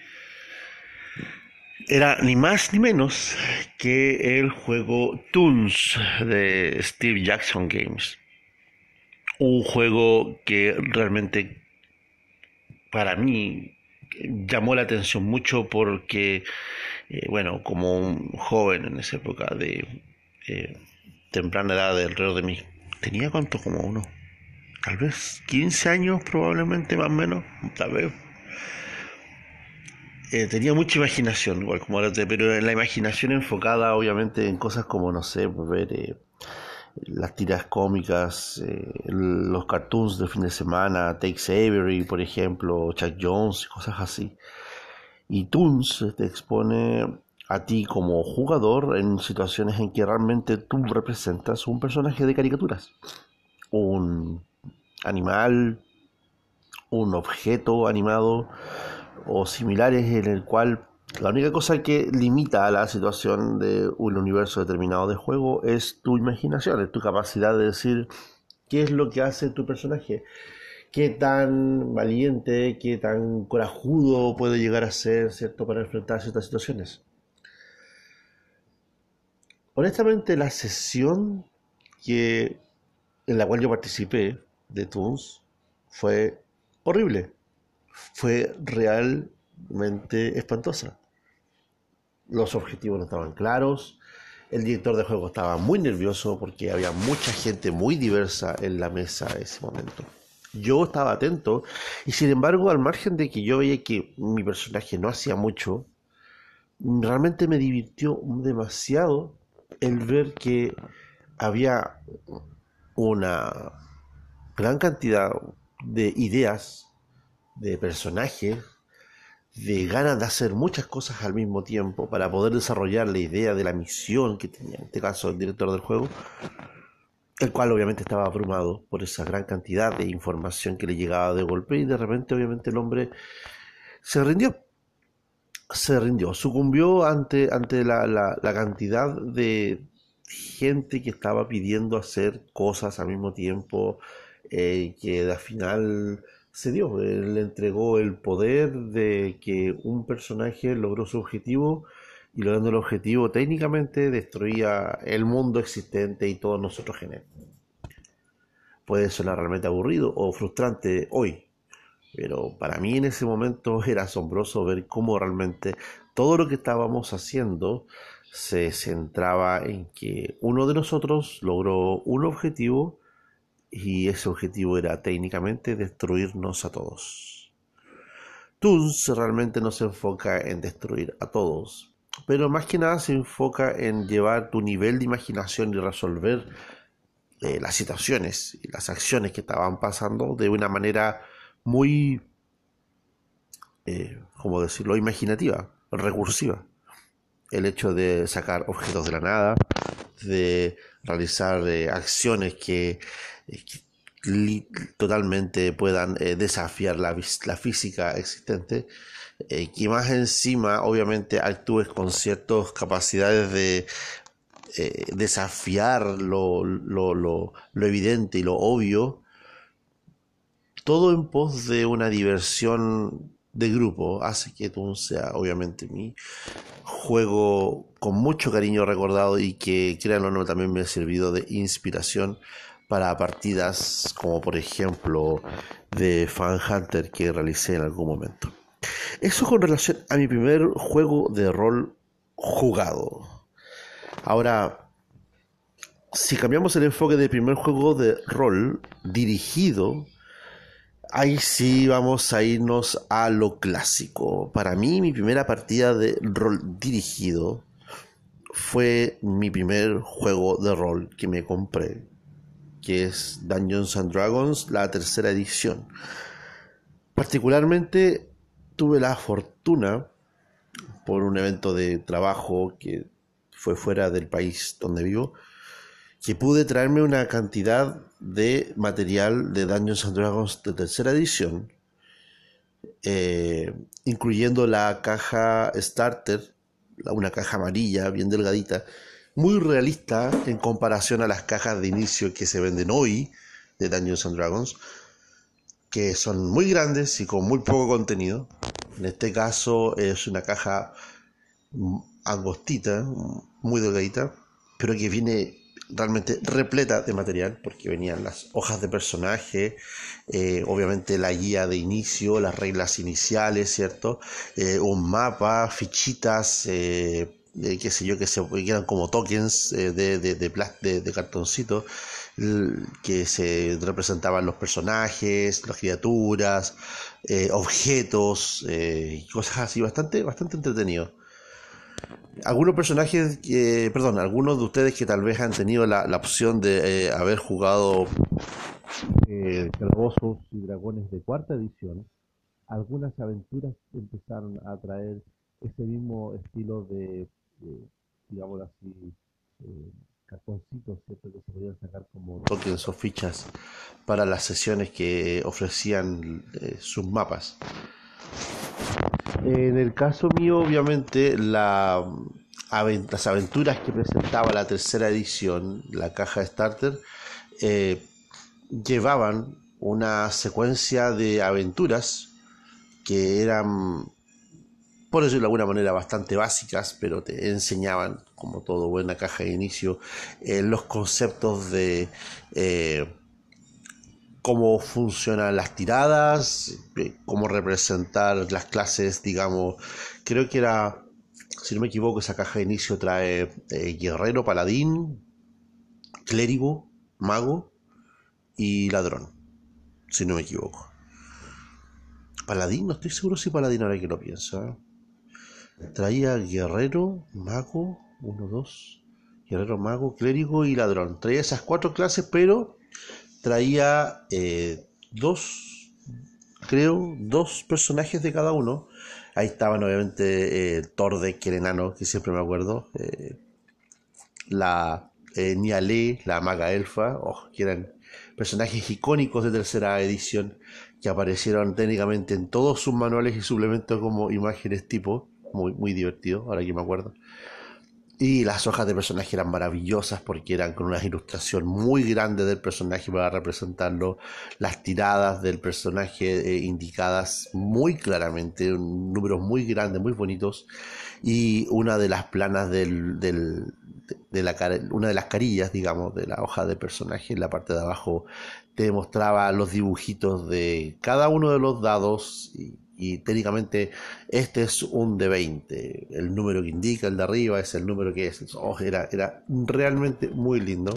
Era 1.87 2.17
ni 2.21 2.35
más 2.35 2.73
ni 2.73 2.79
menos 2.79 3.35
que 3.77 4.39
el 4.39 4.49
juego 4.49 5.23
Toons 5.31 5.99
de 6.19 6.77
Steve 6.81 7.23
Jackson 7.23 7.67
Games. 7.67 8.17
Un 9.39 9.63
juego 9.63 10.39
que 10.45 10.75
realmente 10.77 11.61
para 12.91 13.15
mí 13.15 13.77
llamó 14.21 14.75
la 14.75 14.83
atención 14.83 15.23
mucho 15.23 15.67
porque, 15.67 16.43
eh, 17.09 17.25
bueno, 17.29 17.63
como 17.63 17.97
un 17.97 18.29
joven 18.33 18.85
en 18.85 18.99
esa 18.99 19.17
época 19.17 19.53
de... 19.55 20.01
Eh, 20.47 20.77
temprana 21.33 21.73
edad, 21.73 21.99
alrededor 21.99 22.35
de 22.35 22.43
mí. 22.43 22.59
¿Tenía 23.01 23.29
cuánto? 23.29 23.59
Como 23.59 23.79
uno. 23.79 24.03
Tal 24.83 24.97
vez 24.97 25.43
15 25.47 25.89
años, 25.89 26.23
probablemente 26.23 26.95
más 26.95 27.07
o 27.07 27.09
menos. 27.09 27.43
Tal 27.75 27.91
vez. 27.91 28.13
Eh, 30.33 30.47
tenía 30.47 30.73
mucha 30.73 30.97
imaginación, 30.97 31.61
igual 31.61 31.79
como 31.81 31.99
ahora, 31.99 32.11
pero 32.27 32.59
la 32.59 32.71
imaginación 32.71 33.33
enfocada 33.33 33.95
obviamente 33.95 34.49
en 34.49 34.57
cosas 34.57 34.85
como, 34.85 35.11
no 35.11 35.21
sé, 35.21 35.47
pues, 35.47 35.69
ver 35.69 35.93
eh, 35.93 36.17
las 37.05 37.35
tiras 37.35 37.67
cómicas, 37.67 38.57
eh, 38.65 38.93
los 39.05 39.67
cartoons 39.67 40.17
de 40.17 40.27
fin 40.27 40.41
de 40.41 40.49
semana, 40.49 41.19
Takes 41.19 41.49
Avery, 41.49 42.03
por 42.03 42.19
ejemplo, 42.19 42.91
Chuck 42.93 43.13
Jones, 43.21 43.67
cosas 43.67 43.93
así. 43.99 44.35
Y 45.29 45.45
Toons 45.45 46.03
te 46.17 46.25
expone 46.25 47.15
a 47.47 47.65
ti 47.65 47.85
como 47.85 48.23
jugador 48.23 48.97
en 48.97 49.19
situaciones 49.19 49.79
en 49.79 49.91
que 49.91 50.03
realmente 50.03 50.57
tú 50.57 50.83
representas 50.83 51.67
un 51.67 51.79
personaje 51.79 52.25
de 52.25 52.33
caricaturas, 52.33 52.89
un 53.69 54.43
animal, 55.03 55.79
un 56.89 57.13
objeto 57.13 57.87
animado 57.87 58.49
o 59.27 59.45
similares 59.45 60.05
en 60.05 60.25
el 60.25 60.43
cual 60.43 60.87
la 61.21 61.29
única 61.29 61.51
cosa 61.51 61.83
que 61.83 62.09
limita 62.11 62.65
a 62.65 62.71
la 62.71 62.87
situación 62.87 63.59
de 63.59 63.89
un 63.97 64.17
universo 64.17 64.61
determinado 64.61 65.07
de 65.07 65.15
juego 65.15 65.63
es 65.63 66.01
tu 66.01 66.17
imaginación, 66.17 66.81
es 66.81 66.91
tu 66.91 66.99
capacidad 66.99 67.57
de 67.57 67.65
decir 67.65 68.07
qué 68.67 68.81
es 68.81 68.91
lo 68.91 69.09
que 69.09 69.21
hace 69.21 69.49
tu 69.49 69.65
personaje, 69.65 70.23
qué 70.91 71.09
tan 71.09 71.93
valiente, 71.93 72.79
qué 72.79 72.97
tan 72.97 73.45
corajudo 73.45 74.35
puede 74.35 74.57
llegar 74.57 74.83
a 74.83 74.91
ser, 74.91 75.31
¿cierto?, 75.31 75.67
para 75.67 75.81
enfrentar 75.81 76.21
ciertas 76.21 76.45
situaciones. 76.45 77.03
Honestamente, 79.75 80.37
la 80.37 80.49
sesión 80.49 81.45
que, 82.03 82.59
en 83.27 83.37
la 83.37 83.45
cual 83.45 83.61
yo 83.61 83.69
participé 83.69 84.39
de 84.69 84.85
Toons 84.85 85.41
fue 85.89 86.41
horrible. 86.83 87.31
Fue 88.13 88.55
realmente 88.63 90.37
espantosa. 90.37 90.99
Los 92.27 92.55
objetivos 92.55 92.97
no 92.97 93.05
estaban 93.05 93.33
claros. 93.33 93.99
El 94.51 94.63
director 94.63 94.95
de 94.95 95.03
juego 95.03 95.27
estaba 95.27 95.57
muy 95.57 95.79
nervioso 95.79 96.39
porque 96.39 96.71
había 96.71 96.91
mucha 96.91 97.31
gente 97.31 97.71
muy 97.71 97.95
diversa 97.95 98.55
en 98.61 98.79
la 98.79 98.89
mesa 98.89 99.27
en 99.35 99.43
ese 99.43 99.61
momento. 99.61 100.03
Yo 100.53 100.83
estaba 100.83 101.11
atento 101.11 101.63
y 102.05 102.11
sin 102.11 102.29
embargo, 102.29 102.69
al 102.69 102.77
margen 102.77 103.17
de 103.17 103.29
que 103.29 103.43
yo 103.43 103.59
veía 103.59 103.83
que 103.83 104.13
mi 104.17 104.43
personaje 104.43 104.99
no 104.99 105.09
hacía 105.09 105.35
mucho, 105.35 105.87
realmente 106.79 107.47
me 107.47 107.57
divirtió 107.57 108.19
demasiado 108.23 109.35
el 109.79 109.99
ver 109.99 110.33
que 110.33 110.75
había 111.37 111.99
una 112.95 113.73
gran 114.55 114.77
cantidad 114.77 115.31
de 115.83 116.13
ideas, 116.15 116.87
de 117.55 117.77
personajes, 117.77 118.57
de 119.55 119.85
ganas 119.85 120.19
de 120.19 120.25
hacer 120.25 120.53
muchas 120.53 120.87
cosas 120.87 121.23
al 121.23 121.33
mismo 121.33 121.63
tiempo 121.63 122.09
para 122.09 122.31
poder 122.31 122.53
desarrollar 122.53 123.07
la 123.07 123.19
idea 123.19 123.53
de 123.53 123.63
la 123.63 123.73
misión 123.73 124.37
que 124.37 124.47
tenía 124.47 124.77
en 124.77 124.85
este 124.85 124.99
caso 124.99 125.29
el 125.29 125.37
director 125.37 125.71
del 125.71 125.81
juego, 125.81 126.09
el 127.39 127.51
cual 127.51 127.71
obviamente 127.71 128.01
estaba 128.01 128.25
abrumado 128.25 128.83
por 128.89 129.03
esa 129.03 129.23
gran 129.23 129.43
cantidad 129.43 129.95
de 129.95 130.05
información 130.05 130.77
que 130.77 130.87
le 130.87 130.95
llegaba 130.95 131.33
de 131.33 131.43
golpe 131.43 131.77
y 131.77 131.85
de 131.85 131.97
repente 131.97 132.33
obviamente 132.33 132.69
el 132.71 132.77
hombre 132.77 133.11
se 134.01 134.23
rindió. 134.23 134.57
Se 135.69 135.99
rindió, 135.99 136.33
sucumbió 136.33 137.03
ante, 137.03 137.49
ante 137.51 137.83
la, 137.83 138.05
la, 138.05 138.53
cantidad 138.53 139.09
de 139.09 139.87
gente 140.27 141.01
que 141.01 141.09
estaba 141.09 141.47
pidiendo 141.47 141.97
hacer 141.97 142.43
cosas 142.53 142.99
al 142.99 143.07
mismo 143.07 143.33
tiempo, 143.33 143.97
eh, 144.51 144.95
que 145.01 145.31
al 145.31 145.37
final 145.37 146.23
se 146.53 146.71
dio, 146.71 146.99
le 146.99 147.41
entregó 147.41 147.97
el 147.97 148.13
poder 148.13 148.71
de 148.73 149.39
que 149.41 149.75
un 149.83 150.05
personaje 150.05 150.75
logró 150.75 151.07
su 151.07 151.17
objetivo 151.17 151.85
y 152.35 152.43
logrando 152.43 152.69
el 152.69 152.75
objetivo 152.75 153.31
técnicamente 153.31 154.11
destruía 154.11 154.99
el 155.03 155.25
mundo 155.25 155.59
existente 155.59 156.29
y 156.29 156.35
todos 156.35 156.61
nosotros 156.61 156.97
genes. 156.97 157.23
Puede 158.85 159.09
sonar 159.09 159.39
realmente 159.39 159.65
aburrido 159.65 160.13
o 160.15 160.31
frustrante 160.31 161.07
hoy, 161.09 161.43
pero 162.15 162.55
para 162.59 162.79
mí 162.79 162.97
en 162.97 163.05
ese 163.05 163.25
momento 163.25 163.83
era 163.87 164.03
asombroso 164.03 164.63
ver 164.63 164.85
cómo 164.85 165.17
realmente 165.17 165.73
todo 166.13 166.37
lo 166.37 166.47
que 166.47 166.55
estábamos 166.55 167.13
haciendo 167.13 167.87
se 168.31 168.71
centraba 168.71 169.57
en 169.65 169.87
que 169.95 170.37
uno 170.39 170.67
de 170.67 170.75
nosotros 170.75 171.39
logró 171.41 171.97
un 172.01 172.25
objetivo 172.25 172.99
y 173.73 174.07
ese 174.07 174.29
objetivo 174.29 174.77
era 174.77 175.01
técnicamente 175.01 175.75
destruirnos 175.75 176.63
a 176.63 176.71
todos. 176.71 177.51
Toons 178.59 179.07
realmente 179.07 179.59
no 179.61 179.71
se 179.71 179.85
enfoca 179.85 180.39
en 180.39 180.61
destruir 180.61 181.17
a 181.19 181.31
todos, 181.31 181.95
pero 182.27 182.49
más 182.49 182.67
que 182.67 182.77
nada 182.77 182.99
se 182.99 183.13
enfoca 183.13 183.71
en 183.71 184.07
llevar 184.07 184.51
tu 184.51 184.61
nivel 184.61 184.99
de 184.99 185.05
imaginación 185.05 185.73
y 185.73 185.79
resolver 185.79 186.45
eh, 187.41 187.59
las 187.59 187.73
situaciones 187.73 188.59
y 188.61 188.71
las 188.71 188.89
acciones 188.89 189.31
que 189.31 189.41
estaban 189.41 189.79
pasando 189.79 190.35
de 190.35 190.49
una 190.49 190.69
manera 190.69 191.21
muy, 191.63 192.21
eh, 193.85 194.21
decirlo?, 194.61 194.95
imaginativa, 194.95 195.73
recursiva. 195.91 196.63
El 197.49 197.65
hecho 197.65 197.93
de 197.93 198.27
sacar 198.27 198.65
objetos 198.67 199.05
de 199.05 199.11
la 199.11 199.19
nada, 199.19 199.55
de 200.21 200.77
realizar 201.03 201.67
eh, 201.67 201.89
acciones 201.89 202.53
que, 202.53 202.99
totalmente 204.97 205.73
puedan 205.73 206.13
desafiar 206.13 206.97
la, 206.97 207.15
la, 207.45 207.57
física 207.57 208.11
existente, 208.13 208.87
que 209.49 209.89
más 209.89 210.09
encima 210.09 210.83
obviamente 210.83 211.39
actúes 211.39 211.89
con 211.89 212.11
ciertas 212.11 212.71
capacidades 212.71 213.51
de 213.51 213.85
desafiar 215.13 216.05
lo, 216.21 216.63
lo, 216.63 217.13
lo, 217.13 217.53
lo 217.73 217.85
evidente 217.85 218.39
y 218.39 218.43
lo 218.43 218.55
obvio 218.55 219.23
todo 220.83 221.13
en 221.13 221.27
pos 221.27 221.67
de 221.67 221.85
una 221.85 222.09
diversión 222.09 223.31
de 223.53 223.69
grupo. 223.69 224.23
Hace 224.23 224.53
que 224.53 224.69
Toon 224.69 224.95
sea 224.95 225.31
obviamente 225.33 225.87
mi 225.87 226.15
juego 226.83 227.87
con 227.99 228.15
mucho 228.15 228.51
cariño 228.51 228.85
recordado 228.85 229.39
y 229.39 229.53
que 229.53 229.97
créanlo 230.01 230.31
no 230.31 230.45
también 230.45 230.71
me 230.71 230.81
ha 230.81 230.87
servido 230.87 231.31
de 231.31 231.45
inspiración 231.49 232.37
para 232.87 233.15
partidas 233.17 234.13
como 234.15 234.41
por 234.41 234.55
ejemplo 234.55 235.41
de 235.91 236.27
Fan 236.27 236.59
Hunter 236.69 237.11
que 237.11 237.31
realicé 237.31 237.75
en 237.75 237.81
algún 237.81 238.07
momento. 238.07 238.51
Eso 239.21 239.45
con 239.45 239.61
relación 239.61 239.97
a 240.09 240.17
mi 240.17 240.27
primer 240.27 240.65
juego 240.75 241.29
de 241.29 241.51
rol 241.51 241.95
jugado. 242.35 243.47
Ahora, 244.23 244.89
si 246.11 246.35
cambiamos 246.35 246.75
el 246.75 246.83
enfoque 246.83 247.15
del 247.15 247.29
primer 247.29 247.55
juego 247.55 247.95
de 247.95 248.17
rol 248.27 248.81
dirigido, 249.03 250.05
ahí 251.11 251.37
sí 251.37 251.87
vamos 251.87 252.33
a 252.33 252.43
irnos 252.43 253.05
a 253.09 253.29
lo 253.29 253.59
clásico. 253.59 254.51
Para 254.51 254.75
mí, 254.75 255.01
mi 255.01 255.13
primera 255.13 255.45
partida 255.45 255.93
de 255.93 256.17
rol 256.21 256.79
dirigido 256.79 257.63
fue 258.53 259.17
mi 259.21 259.49
primer 259.49 259.99
juego 259.99 260.57
de 260.57 260.75
rol 260.75 261.09
que 261.17 261.27
me 261.27 261.43
compré, 261.43 262.07
que 262.83 263.05
es 263.05 263.39
Dungeons 263.47 263.95
and 263.97 264.11
Dragons, 264.11 264.69
la 264.69 264.91
tercera 264.91 265.29
edición. 265.29 265.87
Particularmente 267.15 268.29
tuve 268.75 268.99
la 268.99 269.15
fortuna, 269.15 270.07
por 271.05 271.23
un 271.23 271.37
evento 271.37 271.73
de 271.73 271.97
trabajo 271.99 272.77
que 272.79 273.07
fue 273.51 273.75
fuera 273.75 274.09
del 274.09 274.27
país 274.27 274.77
donde 274.79 275.03
vivo, 275.03 275.33
que 276.21 276.35
pude 276.35 276.65
traerme 276.65 277.01
una 277.01 277.27
cantidad 277.27 278.01
de 278.19 278.73
material 278.75 279.53
de 279.53 279.65
Dungeons 279.65 280.05
and 280.05 280.15
Dragons 280.15 280.63
de 280.63 280.73
tercera 280.73 281.11
edición, 281.11 281.71
eh, 283.03 283.73
incluyendo 284.05 284.67
la 284.67 285.01
caja 285.01 285.71
starter 285.75 286.53
una 287.11 287.31
caja 287.31 287.57
amarilla, 287.57 288.09
bien 288.09 288.29
delgadita, 288.29 288.85
muy 289.35 289.59
realista 289.59 290.31
en 290.45 290.57
comparación 290.57 291.21
a 291.21 291.27
las 291.27 291.43
cajas 291.43 291.81
de 291.81 291.87
inicio 291.87 292.33
que 292.33 292.45
se 292.45 292.59
venden 292.59 292.91
hoy 292.91 293.31
de 293.79 293.89
Dungeons 293.89 294.25
and 294.25 294.35
Dragons, 294.35 294.75
que 295.89 296.15
son 296.15 296.49
muy 296.49 296.69
grandes 296.69 297.19
y 297.21 297.25
con 297.25 297.47
muy 297.47 297.59
poco 297.59 297.87
contenido. 297.87 298.47
En 298.97 299.05
este 299.05 299.31
caso 299.31 299.97
es 299.97 300.27
una 300.27 300.41
caja 300.41 300.93
angostita, 302.23 303.03
muy 303.61 303.81
delgadita, 303.81 304.35
pero 304.77 304.93
que 304.93 305.09
viene 305.09 305.59
realmente 305.89 306.39
repleta 306.43 307.01
de 307.01 307.13
material, 307.13 307.59
porque 307.63 307.89
venían 307.89 308.23
las 308.23 308.49
hojas 308.53 308.81
de 308.81 308.87
personaje, 308.87 309.77
eh, 310.27 310.63
obviamente 310.67 311.17
la 311.17 311.31
guía 311.31 311.67
de 311.67 311.77
inicio, 311.77 312.39
las 312.39 312.55
reglas 312.55 312.99
iniciales, 312.99 313.73
¿cierto? 313.73 314.19
Eh, 314.55 314.79
un 314.79 315.09
mapa, 315.09 315.69
fichitas, 315.69 316.65
eh, 316.67 317.42
qué 317.53 317.91
sé 317.91 318.05
yo, 318.05 318.17
que, 318.17 318.27
se, 318.27 318.41
eran 318.65 318.85
como 318.85 319.09
tokens 319.09 319.69
de, 319.71 319.91
de, 319.93 320.17
de, 320.19 321.01
de, 321.01 321.11
cartoncito, 321.13 321.85
que 323.03 323.25
se 323.25 323.77
representaban 323.81 324.45
los 324.45 324.55
personajes, 324.55 325.67
las 325.67 325.77
criaturas, 325.77 326.75
objetos, 327.51 328.65
cosas 329.31 329.57
así, 329.59 329.81
bastante, 329.81 330.23
bastante 330.23 330.57
entretenido. 330.57 331.11
Algunos 332.45 332.75
personajes, 332.75 333.37
que, 333.37 333.91
perdón, 333.93 334.17
algunos 334.17 334.57
de 334.57 334.63
ustedes 334.63 334.97
que 334.97 335.05
tal 335.05 335.21
vez 335.21 335.39
han 335.39 335.51
tenido 335.51 335.85
la, 335.85 336.03
opción 336.17 336.61
de 336.61 337.05
eh, 337.05 337.11
haber 337.11 337.37
jugado 337.37 338.05
eh, 339.27 339.69
Calabozos 339.77 340.39
y 340.51 340.61
Dragones 340.61 341.09
de 341.11 341.21
cuarta 341.21 341.53
edición, 341.53 342.05
algunas 342.67 343.17
aventuras 343.19 343.73
empezaron 343.93 344.59
a 344.67 344.77
traer 344.77 345.21
ese 345.61 345.83
mismo 345.83 346.33
estilo 346.33 346.85
de, 346.89 347.29
digamos 348.27 348.61
así, 348.61 349.13
eh, 349.63 349.91
cartoncitos 350.25 350.99
que 351.07 351.15
se 351.15 351.51
podían 351.51 351.79
sacar 351.79 352.07
como 352.11 352.41
tokens 352.43 352.87
o 352.87 352.93
fichas 352.93 353.45
para 354.05 354.25
las 354.25 354.43
sesiones 354.43 354.89
que 354.89 355.41
ofrecían 355.45 356.43
eh, 356.59 356.77
sus 356.79 357.05
mapas. 357.05 357.57
En 359.43 359.77
el 359.77 359.93
caso 359.93 360.29
mío, 360.39 360.59
obviamente, 360.59 361.37
la, 361.37 362.03
las 362.71 363.27
aventuras 363.27 363.79
que 363.79 363.91
presentaba 363.91 364.51
la 364.53 364.65
tercera 364.65 365.09
edición, 365.09 365.83
la 365.91 366.13
caja 366.13 366.45
starter, 366.45 366.99
eh, 367.61 368.01
llevaban 368.69 369.57
una 369.79 370.31
secuencia 370.31 371.11
de 371.11 371.41
aventuras 371.43 372.29
que 373.05 373.41
eran, 373.41 374.05
por 375.13 375.23
decirlo 375.23 375.41
de 375.41 375.45
alguna 375.45 375.67
manera, 375.67 375.91
bastante 375.91 376.35
básicas, 376.35 376.97
pero 376.99 377.21
te 377.21 377.51
enseñaban, 377.51 378.23
como 378.33 378.63
todo 378.63 378.89
buena 378.89 379.15
caja 379.15 379.43
de 379.43 379.51
inicio, 379.51 379.99
eh, 380.41 380.63
los 380.63 380.85
conceptos 380.85 381.69
de 381.69 382.09
eh, 382.55 383.13
cómo 384.41 384.79
funcionan 384.79 385.55
las 385.55 385.75
tiradas, 385.75 386.79
eh, 386.97 387.15
cómo 387.27 387.47
representar 387.47 388.51
las 388.51 388.65
clases, 388.65 389.21
digamos, 389.21 389.75
creo 390.23 390.49
que 390.49 390.57
era, 390.57 391.05
si 391.61 391.75
no 391.75 391.81
me 391.81 391.89
equivoco, 391.89 392.19
esa 392.19 392.35
caja 392.35 392.57
de 392.57 392.65
inicio 392.65 392.97
trae 392.97 393.53
guerrero, 393.99 394.43
paladín, 394.43 395.23
clérigo, 396.25 396.89
mago 397.19 397.71
y 398.57 398.89
ladrón, 398.89 399.29
si 400.09 400.25
no 400.25 400.33
me 400.33 400.41
equivoco. 400.41 400.91
Paladín, 402.47 402.87
no 402.87 402.93
estoy 402.93 403.11
seguro 403.11 403.37
si 403.37 403.51
paladín 403.51 403.83
ahora 403.83 403.99
que 403.99 404.07
lo 404.07 404.19
pienso. 404.19 404.79
Traía 405.93 406.37
guerrero, 406.37 407.27
mago, 407.33 407.99
uno, 408.21 408.47
dos, 408.47 409.03
guerrero, 409.49 409.77
mago, 409.77 410.15
clérigo 410.15 410.65
y 410.65 410.75
ladrón. 410.75 411.19
Traía 411.19 411.41
esas 411.41 411.61
cuatro 411.61 411.93
clases, 411.93 412.27
pero 412.31 412.77
traía 413.41 414.25
eh, 414.31 414.87
dos, 415.11 415.91
creo, 416.67 417.15
dos 417.19 417.63
personajes 417.67 418.23
de 418.23 418.33
cada 418.33 418.51
uno. 418.53 418.87
Ahí 419.35 419.47
estaban 419.47 419.83
obviamente 419.83 420.77
eh, 420.77 420.83
Torde, 420.83 421.37
que 421.37 421.49
era 421.49 421.57
enano, 421.57 421.93
que 421.95 422.05
siempre 422.05 422.31
me 422.31 422.39
acuerdo. 422.39 422.89
Eh, 422.95 423.37
la 424.47 425.11
eh, 425.35 425.55
Niale, 425.55 426.21
la 426.25 426.41
maga 426.41 426.71
elfa, 426.71 427.17
oh, 427.17 427.49
que 427.51 427.63
eran 427.63 427.93
personajes 428.37 428.89
icónicos 428.89 429.43
de 429.43 429.51
tercera 429.51 429.99
edición 430.01 430.57
que 431.01 431.09
aparecieron 431.09 431.75
técnicamente 431.75 432.33
en 432.33 432.47
todos 432.47 432.79
sus 432.79 432.93
manuales 432.93 433.35
y 433.35 433.41
suplementos 433.41 433.99
como 433.99 434.31
imágenes 434.31 434.87
tipo. 434.87 435.29
Muy, 435.53 435.73
muy 435.73 435.93
divertido, 435.93 436.43
ahora 436.43 436.65
que 436.65 436.73
me 436.73 436.81
acuerdo. 436.81 437.13
Y 438.19 438.45
las 438.45 438.67
hojas 438.67 438.85
de 438.85 438.93
personaje 438.93 439.35
eran 439.35 439.49
maravillosas 439.49 440.21
porque 440.21 440.53
eran 440.53 440.73
con 440.73 440.85
una 440.87 441.03
ilustración 441.03 441.65
muy 441.65 442.03
grande 442.03 442.45
del 442.45 442.61
personaje 442.61 443.11
para 443.11 443.29
representarlo, 443.29 444.17
las 444.59 444.83
tiradas 444.83 445.41
del 445.41 445.59
personaje 445.59 446.39
eh, 446.47 446.57
indicadas 446.59 447.49
muy 447.53 447.95
claramente, 447.97 448.69
números 448.69 449.41
muy 449.41 449.65
grandes, 449.65 450.01
muy 450.01 450.13
bonitos, 450.13 450.67
y 451.23 451.67
una 451.71 451.97
de 451.97 452.07
las 452.09 452.25
planas 452.25 452.69
del, 452.69 453.19
de, 453.19 454.43
la, 454.43 454.55
una 454.91 455.07
de 455.07 455.13
las 455.13 455.25
carillas, 455.25 455.71
digamos, 455.71 456.13
de 456.13 456.27
la 456.27 456.35
hoja 456.41 456.65
de 456.65 456.75
personaje 456.75 457.33
en 457.33 457.39
la 457.39 457.49
parte 457.49 457.73
de 457.73 457.79
abajo 457.81 458.25
te 458.75 458.91
mostraba 458.91 459.51
los 459.51 459.71
dibujitos 459.71 460.47
de 460.49 460.97
cada 461.01 461.29
uno 461.29 461.51
de 461.51 461.59
los 461.59 461.81
dados 461.81 462.51
y 463.03 463.17
técnicamente 463.17 463.91
este 464.29 464.63
es 464.63 464.81
un 464.81 465.17
de 465.17 465.27
20. 465.27 466.07
El 466.11 466.33
número 466.33 466.61
que 466.61 466.69
indica 466.69 467.07
el 467.07 467.17
de 467.17 467.23
arriba 467.23 467.59
es 467.59 467.75
el 467.75 467.85
número 467.85 468.13
que 468.13 468.27
es. 468.27 468.55
Oh, 468.55 468.79
era, 468.79 469.09
era 469.11 469.43
realmente 469.49 470.29
muy 470.29 470.61
lindo. 470.61 470.93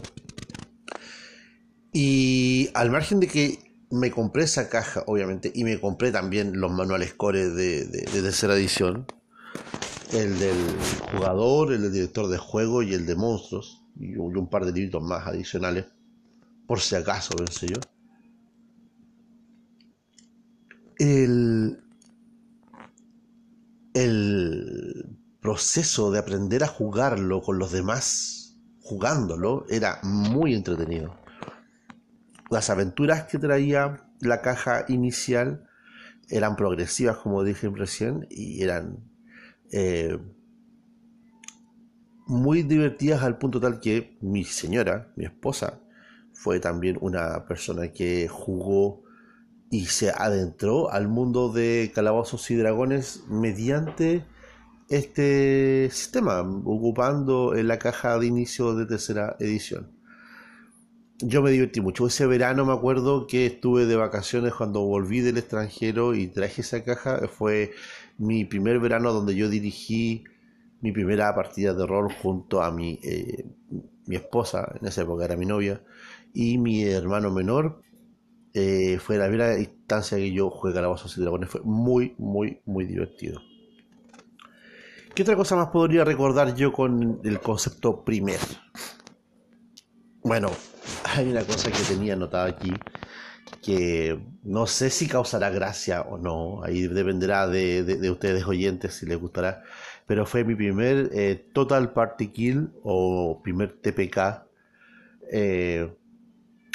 Y 1.93 2.71
al 2.75 2.91
margen 2.91 3.19
de 3.19 3.27
que 3.27 3.59
me 3.91 4.11
compré 4.11 4.45
esa 4.45 4.69
caja, 4.69 5.03
obviamente, 5.07 5.51
y 5.53 5.65
me 5.65 5.81
compré 5.81 6.13
también 6.13 6.61
los 6.61 6.71
manuales 6.71 7.15
core 7.15 7.49
de, 7.51 7.87
de, 7.87 8.05
tercera 8.05 8.55
edición. 8.55 9.07
El 10.13 10.39
del 10.39 10.57
jugador, 11.11 11.73
el 11.73 11.83
del 11.83 11.93
director 11.93 12.29
de 12.29 12.39
juego 12.39 12.83
y 12.83 12.95
el 12.95 13.07
de 13.07 13.17
monstruos. 13.17 13.83
Y 13.99 14.17
un 14.17 14.49
par 14.49 14.65
de 14.65 14.73
libros 14.73 15.03
más 15.03 15.27
adicionales. 15.27 15.87
Por 16.69 16.81
si 16.81 16.95
acaso, 16.95 17.35
pensé 17.35 17.69
yo. 17.69 17.81
El, 20.99 21.79
el 23.97 25.17
proceso 25.41 26.11
de 26.11 26.19
aprender 26.19 26.63
a 26.63 26.67
jugarlo 26.67 27.41
con 27.41 27.59
los 27.59 27.73
demás 27.73 28.59
jugándolo 28.83 29.65
era 29.71 30.01
muy 30.03 30.55
entretenido. 30.55 31.17
Las 32.51 32.69
aventuras 32.69 33.25
que 33.25 33.39
traía 33.39 34.07
la 34.21 34.43
caja 34.43 34.85
inicial 34.89 35.67
eran 36.29 36.57
progresivas, 36.57 37.17
como 37.17 37.43
dije 37.43 37.71
recién, 37.71 38.27
y 38.29 38.63
eran 38.63 38.99
eh, 39.73 40.19
muy 42.27 42.63
divertidas 42.65 43.23
al 43.23 43.39
punto 43.39 43.61
tal 43.61 43.81
que 43.81 44.19
mi 44.21 44.45
señora, 44.45 45.11
mi 45.17 45.25
esposa, 45.25 45.81
fue 46.35 46.61
también 46.61 46.99
una 47.01 47.47
persona 47.47 47.93
que 47.93 48.29
jugó 48.29 49.06
y 49.77 49.85
se 49.85 50.11
adentró 50.11 50.91
al 50.91 51.07
mundo 51.07 51.53
de 51.53 51.93
calabozos 51.95 52.51
y 52.51 52.55
dragones 52.55 53.25
mediante 53.29 54.25
este 54.89 55.91
sistema, 55.91 56.41
ocupando 56.41 57.53
la 57.53 57.79
caja 57.79 58.19
de 58.19 58.27
inicio 58.27 58.75
de 58.75 58.87
tercera 58.87 59.37
edición. 59.39 59.91
yo 61.19 61.43
me 61.43 61.51
divertí 61.51 61.83
mucho. 61.83 62.07
Ese 62.07 62.27
verano 62.27 62.65
me 62.65 62.73
acuerdo 62.73 63.27
que 63.27 63.45
estuve 63.45 63.85
de 63.85 63.97
vacaciones 63.97 64.55
cuando 64.55 64.81
volví 64.83 65.21
del 65.21 65.37
extranjero 65.37 66.15
y 66.15 66.29
traje 66.29 66.63
esa 66.63 66.83
caja. 66.83 67.29
Fue 67.29 67.73
mi 68.17 68.47
primer 68.47 68.81
verano 68.81 69.13
donde 69.13 69.35
yo 69.35 69.51
dirigí 69.51 70.25
mi 70.81 70.93
primera 70.93 71.35
partida 71.35 71.75
de 71.75 71.87
rol 71.87 72.11
junto 72.23 72.63
a 72.63 72.71
mi, 72.71 72.99
eh, 73.03 73.45
mi 74.07 74.17
esposa, 74.17 74.75
en 74.81 74.89
esa 74.89 75.03
época 75.03 75.25
era 75.27 75.37
mi 75.37 75.47
novia, 75.47 75.83
y 76.33 76.57
mi 76.57 76.85
hermano 76.85 77.31
menor. 77.31 77.83
Eh, 78.59 78.99
fue 78.99 79.19
la 79.19 79.27
primera 79.27 79.59
instancia 79.59 80.17
que 80.17 80.33
yo 80.33 80.49
jugué 80.49 80.73
Calabozos 80.73 81.19
y 81.19 81.21
Dragones. 81.21 81.51
Fue 81.51 81.61
muy, 81.63 82.15
muy, 82.17 82.63
muy 82.65 82.87
divertido. 82.87 83.43
¿Qué 85.15 85.23
otra 85.25 85.37
cosa 85.37 85.57
más 85.57 85.69
podría 85.69 86.07
recordar 86.07 86.55
yo 86.55 86.73
con 86.73 87.21
el 87.23 87.39
concepto 87.41 88.03
primer? 88.03 88.41
Bueno, 90.23 90.51
hay 91.05 91.29
una 91.29 91.45
cosa 91.45 91.71
que 91.71 91.83
tenía 91.83 92.15
anotada 92.15 92.47
aquí 92.47 92.73
que 93.63 94.19
no 94.43 94.67
sé 94.67 94.89
si 94.89 95.07
causará 95.07 95.51
gracia 95.51 96.01
o 96.01 96.17
no, 96.17 96.63
ahí 96.63 96.87
dependerá 96.87 97.47
de, 97.49 98.11
ustedes 98.11 98.47
oyentes 98.47 98.95
si 98.95 99.07
les 99.07 99.19
gustará, 99.19 99.65
pero 100.07 100.25
fue 100.25 100.45
mi 100.45 100.55
primer 100.55 101.11
eh, 101.13 101.47
Total 101.53 101.93
Party 101.93 102.29
Kill 102.29 102.71
o 102.83 103.43
primer 103.43 103.73
TPK 103.73 104.47
eh, 105.31 105.93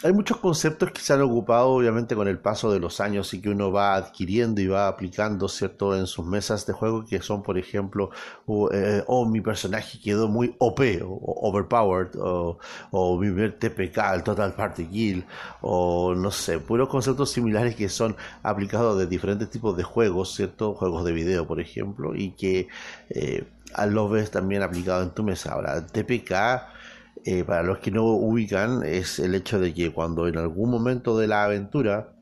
hay 0.03 0.13
muchos 0.13 0.37
conceptos 0.37 0.91
que 0.91 1.01
se 1.01 1.13
han 1.13 1.21
ocupado 1.21 1.69
obviamente 1.69 2.15
con 2.15 2.27
el 2.27 2.39
paso 2.39 2.71
de 2.71 2.79
los 2.79 2.99
años 2.99 3.33
y 3.33 3.41
que 3.41 3.49
uno 3.49 3.71
va 3.71 3.95
adquiriendo 3.95 4.59
y 4.59 4.67
va 4.67 4.87
aplicando, 4.87 5.47
¿cierto?, 5.47 5.95
en 5.95 6.07
sus 6.07 6.25
mesas 6.25 6.65
de 6.65 6.73
juego, 6.73 7.05
que 7.05 7.21
son, 7.21 7.43
por 7.43 7.57
ejemplo, 7.57 8.09
o, 8.47 8.71
eh, 8.71 9.03
oh, 9.07 9.27
mi 9.27 9.41
personaje 9.41 9.99
quedó 9.99 10.27
muy 10.27 10.55
OP, 10.57 10.79
o, 11.03 11.49
overpowered, 11.49 12.15
o, 12.17 12.57
o 12.91 13.17
mi 13.19 13.29
TPK, 13.51 13.97
el 14.15 14.23
Total 14.23 14.53
Party 14.53 14.85
Kill, 14.85 15.25
o 15.61 16.15
no 16.15 16.31
sé, 16.31 16.59
puros 16.59 16.89
conceptos 16.89 17.29
similares 17.31 17.75
que 17.75 17.87
son 17.89 18.15
aplicados 18.41 18.97
de 18.97 19.05
diferentes 19.05 19.49
tipos 19.51 19.77
de 19.77 19.83
juegos, 19.83 20.33
¿cierto?, 20.33 20.73
juegos 20.73 21.05
de 21.05 21.11
video, 21.11 21.45
por 21.45 21.59
ejemplo, 21.59 22.15
y 22.15 22.31
que 22.31 22.67
eh, 23.09 23.45
los 23.87 24.09
ves 24.09 24.31
también 24.31 24.63
aplicado 24.63 25.03
en 25.03 25.11
tu 25.11 25.23
mesa. 25.23 25.53
Ahora, 25.53 25.85
TPK 25.85 26.80
eh, 27.23 27.43
para 27.43 27.61
los 27.61 27.79
que 27.79 27.91
no 27.91 28.05
ubican, 28.05 28.83
es 28.83 29.19
el 29.19 29.35
hecho 29.35 29.59
de 29.59 29.73
que 29.73 29.91
cuando 29.91 30.27
en 30.27 30.37
algún 30.37 30.71
momento 30.71 31.17
de 31.17 31.27
la 31.27 31.43
aventura, 31.43 32.15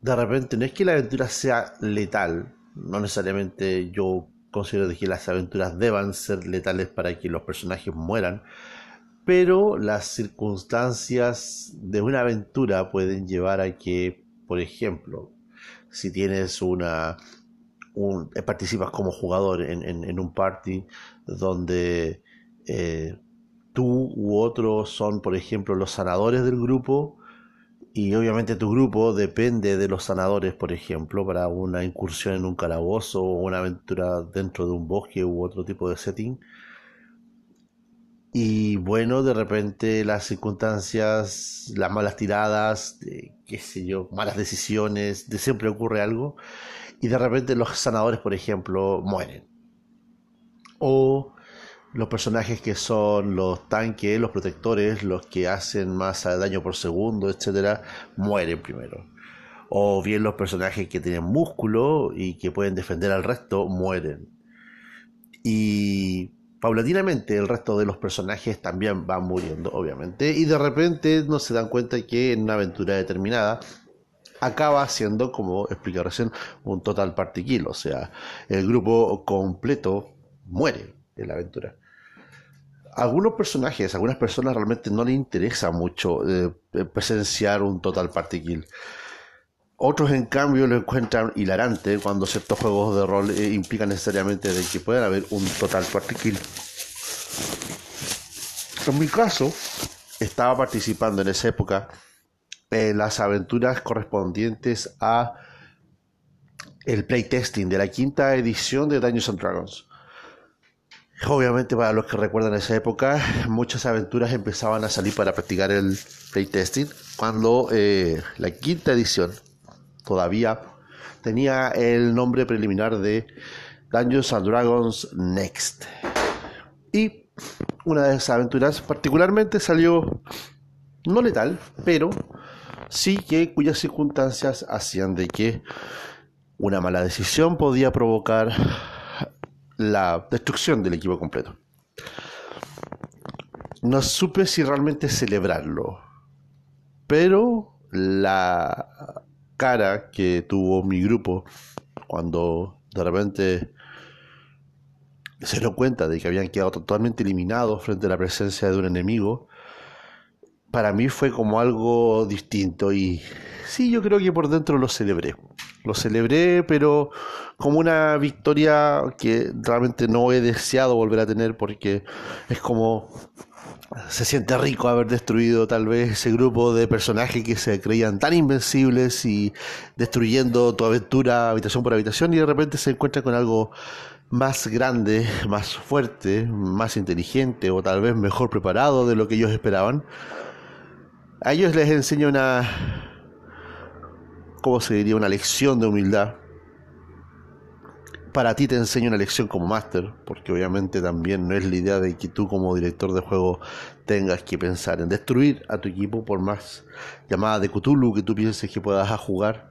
de 0.00 0.16
repente 0.16 0.56
no 0.56 0.64
es 0.64 0.72
que 0.72 0.84
la 0.84 0.92
aventura 0.92 1.28
sea 1.28 1.72
letal, 1.80 2.54
no 2.76 3.00
necesariamente 3.00 3.90
yo 3.90 4.28
considero 4.52 4.88
que 4.96 5.06
las 5.08 5.28
aventuras 5.28 5.78
deban 5.78 6.14
ser 6.14 6.46
letales 6.46 6.88
para 6.88 7.18
que 7.18 7.28
los 7.28 7.42
personajes 7.42 7.92
mueran, 7.94 8.42
pero 9.24 9.76
las 9.76 10.06
circunstancias 10.06 11.72
de 11.80 12.02
una 12.02 12.20
aventura 12.20 12.92
pueden 12.92 13.26
llevar 13.26 13.60
a 13.60 13.76
que, 13.76 14.24
por 14.46 14.60
ejemplo, 14.60 15.32
si 15.90 16.12
tienes 16.12 16.62
una... 16.62 17.16
Un, 17.92 18.30
participas 18.46 18.90
como 18.90 19.10
jugador 19.10 19.62
en 19.62 20.20
un 20.20 20.32
party 20.32 20.86
donde 21.26 22.22
eh, 22.66 23.18
tú 23.72 24.12
u 24.14 24.38
otros 24.38 24.90
son, 24.90 25.20
por 25.20 25.36
ejemplo, 25.36 25.74
los 25.74 25.90
sanadores 25.90 26.44
del 26.44 26.60
grupo 26.60 27.18
y 27.92 28.14
obviamente 28.14 28.54
tu 28.56 28.70
grupo 28.70 29.12
depende 29.12 29.76
de 29.76 29.88
los 29.88 30.04
sanadores, 30.04 30.54
por 30.54 30.72
ejemplo, 30.72 31.26
para 31.26 31.48
una 31.48 31.84
incursión 31.84 32.34
en 32.34 32.44
un 32.44 32.54
calabozo 32.54 33.22
o 33.22 33.42
una 33.42 33.58
aventura 33.58 34.22
dentro 34.22 34.66
de 34.66 34.72
un 34.72 34.86
bosque 34.86 35.24
u 35.24 35.44
otro 35.44 35.64
tipo 35.64 35.90
de 35.90 35.96
setting. 35.96 36.38
Y 38.32 38.76
bueno, 38.76 39.24
de 39.24 39.34
repente 39.34 40.04
las 40.04 40.24
circunstancias, 40.24 41.72
las 41.76 41.90
malas 41.90 42.14
tiradas, 42.14 43.00
qué 43.44 43.58
sé 43.58 43.84
yo, 43.84 44.08
malas 44.12 44.36
decisiones, 44.36 45.28
de 45.28 45.38
siempre 45.38 45.68
ocurre 45.68 46.00
algo. 46.00 46.36
Y 47.00 47.08
de 47.08 47.18
repente 47.18 47.56
los 47.56 47.76
sanadores, 47.76 48.20
por 48.20 48.34
ejemplo, 48.34 49.02
mueren. 49.04 49.48
O 50.78 51.34
los 51.92 52.08
personajes 52.08 52.60
que 52.60 52.74
son 52.74 53.34
los 53.34 53.68
tanques, 53.68 54.20
los 54.20 54.30
protectores, 54.30 55.02
los 55.02 55.26
que 55.26 55.48
hacen 55.48 55.94
más 55.94 56.24
daño 56.24 56.62
por 56.62 56.76
segundo, 56.76 57.28
etcétera, 57.28 57.82
mueren 58.16 58.62
primero. 58.62 59.06
O 59.68 60.02
bien 60.02 60.22
los 60.22 60.34
personajes 60.34 60.88
que 60.88 61.00
tienen 61.00 61.24
músculo 61.24 62.12
y 62.14 62.38
que 62.38 62.50
pueden 62.50 62.74
defender 62.74 63.10
al 63.12 63.24
resto, 63.24 63.68
mueren. 63.68 64.28
Y 65.42 66.28
paulatinamente 66.60 67.36
el 67.36 67.48
resto 67.48 67.78
de 67.78 67.86
los 67.86 67.96
personajes 67.96 68.60
también 68.60 69.06
van 69.06 69.24
muriendo, 69.24 69.70
obviamente. 69.70 70.32
Y 70.32 70.44
de 70.44 70.58
repente 70.58 71.24
no 71.26 71.38
se 71.38 71.54
dan 71.54 71.68
cuenta 71.68 72.00
que 72.06 72.32
en 72.32 72.42
una 72.42 72.54
aventura 72.54 72.94
determinada 72.96 73.60
acaba 74.40 74.86
siendo, 74.88 75.32
como 75.32 75.66
expliqué 75.68 76.02
recién, 76.02 76.30
un 76.64 76.82
total 76.82 77.14
party 77.14 77.44
kill. 77.44 77.66
O 77.66 77.74
sea, 77.74 78.12
el 78.48 78.66
grupo 78.66 79.24
completo 79.24 80.10
muere 80.46 80.99
en 81.22 81.28
la 81.28 81.34
aventura 81.34 81.74
algunos 82.94 83.34
personajes, 83.34 83.94
algunas 83.94 84.16
personas 84.16 84.54
realmente 84.54 84.90
no 84.90 85.04
les 85.04 85.14
interesa 85.14 85.70
mucho 85.70 86.28
eh, 86.28 86.52
presenciar 86.92 87.62
un 87.62 87.80
total 87.80 88.10
party 88.10 88.42
kill. 88.42 88.66
Otros, 89.76 90.10
en 90.10 90.26
cambio, 90.26 90.66
lo 90.66 90.76
encuentran 90.76 91.32
hilarante 91.36 91.98
cuando 91.98 92.26
ciertos 92.26 92.58
juegos 92.58 92.96
de 92.96 93.06
rol 93.06 93.30
eh, 93.30 93.50
implican 93.52 93.88
necesariamente 93.88 94.52
de 94.52 94.62
que 94.62 94.80
pueda 94.80 95.06
haber 95.06 95.24
un 95.30 95.44
total 95.58 95.84
party 95.84 96.14
kill. 96.16 96.38
En 98.86 98.98
mi 98.98 99.06
caso, 99.06 99.52
estaba 100.18 100.56
participando 100.56 101.22
en 101.22 101.28
esa 101.28 101.48
época 101.48 101.88
en 102.70 102.98
las 102.98 103.20
aventuras 103.20 103.80
correspondientes 103.80 104.96
a 105.00 105.34
el 106.84 107.04
playtesting 107.04 107.68
de 107.68 107.78
la 107.78 107.88
quinta 107.88 108.34
edición 108.34 108.88
de 108.88 109.00
Dungeons 109.00 109.28
and 109.28 109.40
Dragons. 109.40 109.89
Obviamente 111.26 111.76
para 111.76 111.92
los 111.92 112.06
que 112.06 112.16
recuerdan 112.16 112.54
esa 112.54 112.74
época, 112.74 113.22
muchas 113.46 113.84
aventuras 113.84 114.32
empezaban 114.32 114.84
a 114.84 114.88
salir 114.88 115.14
para 115.14 115.32
practicar 115.32 115.70
el 115.70 115.98
playtesting, 116.32 116.88
cuando 117.16 117.68
eh, 117.72 118.22
la 118.38 118.50
quinta 118.52 118.92
edición 118.92 119.30
todavía 120.04 120.60
tenía 121.22 121.68
el 121.68 122.14
nombre 122.14 122.46
preliminar 122.46 122.98
de 122.98 123.26
Dungeons 123.92 124.32
and 124.32 124.46
Dragons 124.46 125.08
Next. 125.12 125.84
Y 126.92 127.28
una 127.84 128.04
de 128.04 128.16
esas 128.16 128.30
aventuras 128.30 128.80
particularmente 128.80 129.60
salió 129.60 130.22
no 131.06 131.20
letal, 131.20 131.58
pero 131.84 132.08
sí 132.88 133.18
que 133.18 133.52
cuyas 133.52 133.78
circunstancias 133.78 134.64
hacían 134.68 135.14
de 135.14 135.28
que 135.28 135.62
una 136.56 136.80
mala 136.80 137.02
decisión 137.02 137.58
podía 137.58 137.92
provocar 137.92 138.52
la 139.80 140.28
destrucción 140.30 140.82
del 140.82 140.92
equipo 140.92 141.18
completo. 141.18 141.56
No 143.80 144.02
supe 144.02 144.44
si 144.44 144.62
realmente 144.62 145.08
celebrarlo, 145.08 146.00
pero 147.06 147.78
la 147.90 149.24
cara 149.56 150.10
que 150.10 150.42
tuvo 150.42 150.82
mi 150.82 151.00
grupo 151.00 151.44
cuando 152.06 152.82
de 152.94 153.04
repente 153.04 153.72
se 155.40 155.60
dio 155.60 155.74
cuenta 155.74 156.08
de 156.08 156.20
que 156.20 156.28
habían 156.28 156.48
quedado 156.48 156.72
totalmente 156.72 157.22
eliminados 157.22 157.82
frente 157.82 158.04
a 158.04 158.10
la 158.10 158.18
presencia 158.18 158.70
de 158.70 158.76
un 158.76 158.84
enemigo, 158.84 159.48
para 160.70 160.92
mí 160.92 161.08
fue 161.08 161.30
como 161.30 161.58
algo 161.58 162.26
distinto 162.26 162.92
y 162.92 163.22
sí, 163.66 163.90
yo 163.90 164.02
creo 164.02 164.18
que 164.18 164.30
por 164.30 164.48
dentro 164.48 164.76
lo 164.76 164.88
celebré. 164.88 165.36
Lo 165.84 165.94
celebré, 165.94 166.62
pero 166.62 167.10
como 167.56 167.78
una 167.78 168.16
victoria 168.16 169.02
que 169.18 169.50
realmente 169.54 170.08
no 170.08 170.32
he 170.32 170.40
deseado 170.40 170.94
volver 170.94 171.20
a 171.20 171.26
tener 171.26 171.56
porque 171.56 172.04
es 172.48 172.58
como 172.60 173.08
se 174.08 174.24
siente 174.24 174.56
rico 174.56 174.88
haber 174.88 175.08
destruido 175.08 175.66
tal 175.66 175.88
vez 175.88 176.12
ese 176.12 176.30
grupo 176.30 176.72
de 176.72 176.86
personajes 176.86 177.42
que 177.42 177.56
se 177.56 177.80
creían 177.80 178.20
tan 178.20 178.32
invencibles 178.32 179.24
y 179.24 179.52
destruyendo 179.96 180.76
tu 180.76 180.84
aventura 180.84 181.50
habitación 181.50 181.82
por 181.82 181.92
habitación 181.94 182.32
y 182.32 182.36
de 182.38 182.46
repente 182.46 182.78
se 182.78 182.90
encuentra 182.90 183.22
con 183.22 183.34
algo 183.34 183.72
más 184.30 184.68
grande, 184.68 185.28
más 185.48 185.74
fuerte, 185.74 186.46
más 186.46 186.96
inteligente 186.96 187.70
o 187.70 187.82
tal 187.82 188.00
vez 188.00 188.14
mejor 188.14 188.48
preparado 188.48 189.08
de 189.08 189.16
lo 189.16 189.26
que 189.26 189.34
ellos 189.34 189.50
esperaban. 189.50 190.04
A 191.40 191.52
ellos 191.52 191.74
les 191.74 191.90
enseño 191.90 192.28
una 192.28 193.09
¿cómo 194.60 194.80
se 194.80 194.94
diría? 194.94 195.16
Una 195.16 195.28
lección 195.28 195.80
de 195.80 195.86
humildad. 195.86 196.34
Para 198.32 198.54
ti 198.54 198.68
te 198.68 198.76
enseño 198.76 199.08
una 199.08 199.16
lección 199.16 199.48
como 199.48 199.66
máster, 199.66 200.12
porque 200.24 200.52
obviamente 200.52 201.02
también 201.02 201.48
no 201.48 201.56
es 201.56 201.64
la 201.64 201.74
idea 201.74 201.98
de 201.98 202.16
que 202.16 202.28
tú 202.28 202.46
como 202.46 202.74
director 202.76 203.12
de 203.12 203.20
juego 203.20 203.58
tengas 204.06 204.44
que 204.44 204.56
pensar 204.56 205.00
en 205.00 205.08
destruir 205.08 205.64
a 205.68 205.78
tu 205.78 205.88
equipo 205.88 206.24
por 206.24 206.40
más 206.40 206.84
llamada 207.28 207.58
de 207.58 207.68
Cthulhu 207.68 208.14
que 208.14 208.22
tú 208.22 208.34
pienses 208.36 208.70
que 208.70 208.80
puedas 208.80 209.08
jugar 209.18 209.70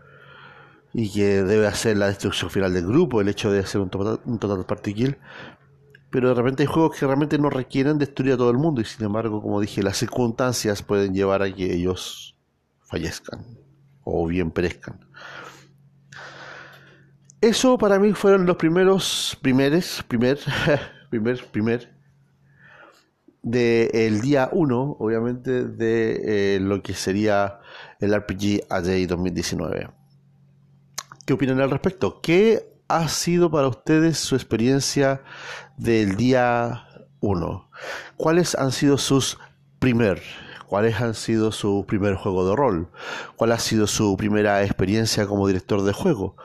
y 0.93 1.09
que 1.09 1.43
debe 1.43 1.67
hacer 1.67 1.95
la 1.95 2.07
destrucción 2.07 2.49
final 2.49 2.73
del 2.73 2.87
grupo, 2.87 3.21
el 3.21 3.29
hecho 3.29 3.49
de 3.49 3.59
hacer 3.59 3.79
un 3.79 3.89
total, 3.89 4.19
un 4.25 4.39
total 4.39 4.65
pero 6.09 6.29
de 6.29 6.35
repente 6.35 6.63
hay 6.63 6.67
juegos 6.67 6.97
que 6.97 7.05
realmente 7.05 7.37
no 7.37 7.49
requieren 7.49 7.97
destruir 7.97 8.33
a 8.33 8.37
todo 8.37 8.49
el 8.49 8.57
mundo 8.57 8.81
y 8.81 8.85
sin 8.85 9.05
embargo, 9.05 9.41
como 9.41 9.61
dije, 9.61 9.83
las 9.83 9.97
circunstancias 9.97 10.81
pueden 10.81 11.13
llevar 11.13 11.43
a 11.43 11.53
que 11.53 11.73
ellos 11.73 12.35
fallezcan 12.81 13.58
o 14.09 14.27
bien 14.27 14.51
perezcan. 14.51 14.99
Eso 17.41 17.77
para 17.77 17.99
mí 17.99 18.13
fueron 18.13 18.45
los 18.45 18.57
primeros, 18.57 19.37
primeros, 19.41 20.03
primer, 20.07 20.37
primer, 21.09 21.45
primer, 21.45 21.93
del 23.41 24.19
día 24.19 24.49
1, 24.51 24.97
obviamente, 24.99 25.63
de 25.63 26.55
eh, 26.55 26.59
lo 26.59 26.81
que 26.83 26.93
sería 26.93 27.59
el 27.99 28.13
RPG 28.13 28.65
AJ 28.69 29.07
2019. 29.07 29.89
¿Qué 31.25 31.33
opinan 31.33 31.61
al 31.61 31.71
respecto? 31.71 32.19
¿Qué 32.21 32.67
ha 32.89 33.07
sido 33.07 33.49
para 33.49 33.69
ustedes 33.69 34.17
su 34.17 34.35
experiencia 34.35 35.21
del 35.77 36.17
día 36.17 37.05
1? 37.21 37.69
¿Cuáles 38.17 38.55
han 38.55 38.73
sido 38.73 38.97
sus 38.97 39.37
primer? 39.79 40.21
¿Cuáles 40.69 41.01
han 41.01 41.15
sido 41.15 41.51
su 41.51 41.83
primer 41.87 42.13
juego 42.13 42.47
de 42.47 42.55
rol? 42.55 42.89
¿Cuál 43.35 43.53
ha 43.53 43.57
sido 43.57 43.87
su 43.87 44.15
primera 44.17 44.63
experiencia 44.63 45.25
como 45.25 45.47
director 45.47 45.81
de 45.81 45.93
juego? 45.93 46.35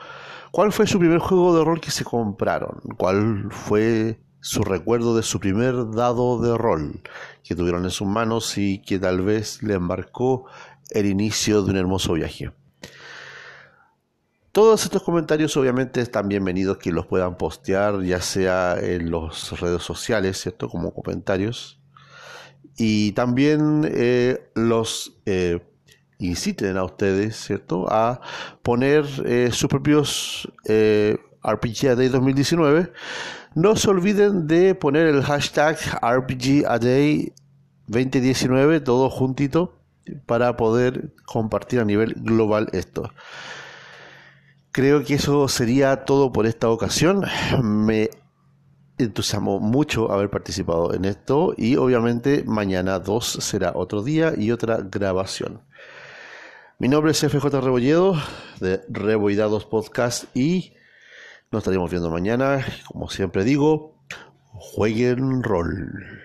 ¿Cuál 0.49 0.71
fue 0.71 0.87
su 0.87 0.97
primer 0.97 1.19
juego 1.19 1.55
de 1.55 1.63
rol 1.63 1.79
que 1.79 1.91
se 1.91 2.03
compraron? 2.03 2.81
¿Cuál 2.97 3.51
fue 3.51 4.19
su 4.39 4.63
recuerdo 4.63 5.15
de 5.15 5.21
su 5.21 5.39
primer 5.39 5.91
dado 5.91 6.41
de 6.41 6.57
rol 6.57 7.01
que 7.43 7.53
tuvieron 7.53 7.83
en 7.83 7.91
sus 7.91 8.07
manos 8.07 8.57
y 8.57 8.79
que 8.79 8.97
tal 8.97 9.21
vez 9.21 9.61
le 9.61 9.75
embarcó 9.75 10.47
el 10.89 11.05
inicio 11.05 11.61
de 11.61 11.69
un 11.69 11.77
hermoso 11.77 12.13
viaje? 12.13 12.51
Todos 14.51 14.85
estos 14.85 15.03
comentarios 15.03 15.55
obviamente 15.55 16.01
están 16.01 16.29
bienvenidos 16.29 16.77
que 16.79 16.91
los 16.91 17.05
puedan 17.05 17.37
postear 17.37 18.01
ya 18.01 18.21
sea 18.21 18.79
en 18.81 19.11
las 19.11 19.51
redes 19.59 19.83
sociales, 19.83 20.41
¿cierto? 20.41 20.67
Como 20.67 20.95
comentarios. 20.95 21.79
Y 22.77 23.13
también 23.13 23.89
eh, 23.89 24.49
los 24.53 25.17
eh, 25.25 25.61
inciten 26.17 26.77
a 26.77 26.83
ustedes, 26.83 27.37
¿cierto? 27.37 27.85
A 27.89 28.19
poner 28.63 29.05
eh, 29.25 29.49
sus 29.51 29.69
propios 29.69 30.51
RPG 30.63 31.95
Day 31.95 32.09
2019. 32.09 32.91
No 33.53 33.75
se 33.77 33.89
olviden 33.89 34.47
de 34.47 34.75
poner 34.75 35.07
el 35.07 35.23
hashtag 35.23 35.77
RPG 36.01 36.65
2019, 37.87 38.81
todo 38.81 39.09
juntito, 39.09 39.79
para 40.25 40.57
poder 40.57 41.13
compartir 41.25 41.79
a 41.79 41.85
nivel 41.85 42.15
global 42.17 42.67
esto. 42.73 43.09
Creo 44.71 45.05
que 45.05 45.13
eso 45.13 45.47
sería 45.47 46.03
todo 46.03 46.33
por 46.33 46.45
esta 46.45 46.69
ocasión. 46.69 47.23
Me 47.63 48.09
entusiasmó 48.97 49.59
mucho 49.59 50.11
haber 50.11 50.29
participado 50.29 50.93
en 50.93 51.05
esto 51.05 51.53
y 51.57 51.75
obviamente 51.75 52.43
mañana 52.45 52.99
2 52.99 53.37
será 53.41 53.73
otro 53.75 54.03
día 54.03 54.33
y 54.37 54.51
otra 54.51 54.79
grabación. 54.81 55.61
Mi 56.79 56.87
nombre 56.87 57.11
es 57.11 57.19
FJ 57.19 57.61
Rebolledo 57.61 58.15
de 58.59 58.81
Reboidados 58.89 59.65
Podcast 59.65 60.25
y 60.35 60.73
nos 61.51 61.61
estaremos 61.61 61.89
viendo 61.89 62.09
mañana. 62.09 62.65
Como 62.87 63.09
siempre 63.09 63.43
digo, 63.43 63.97
jueguen 64.51 65.43
rol. 65.43 66.24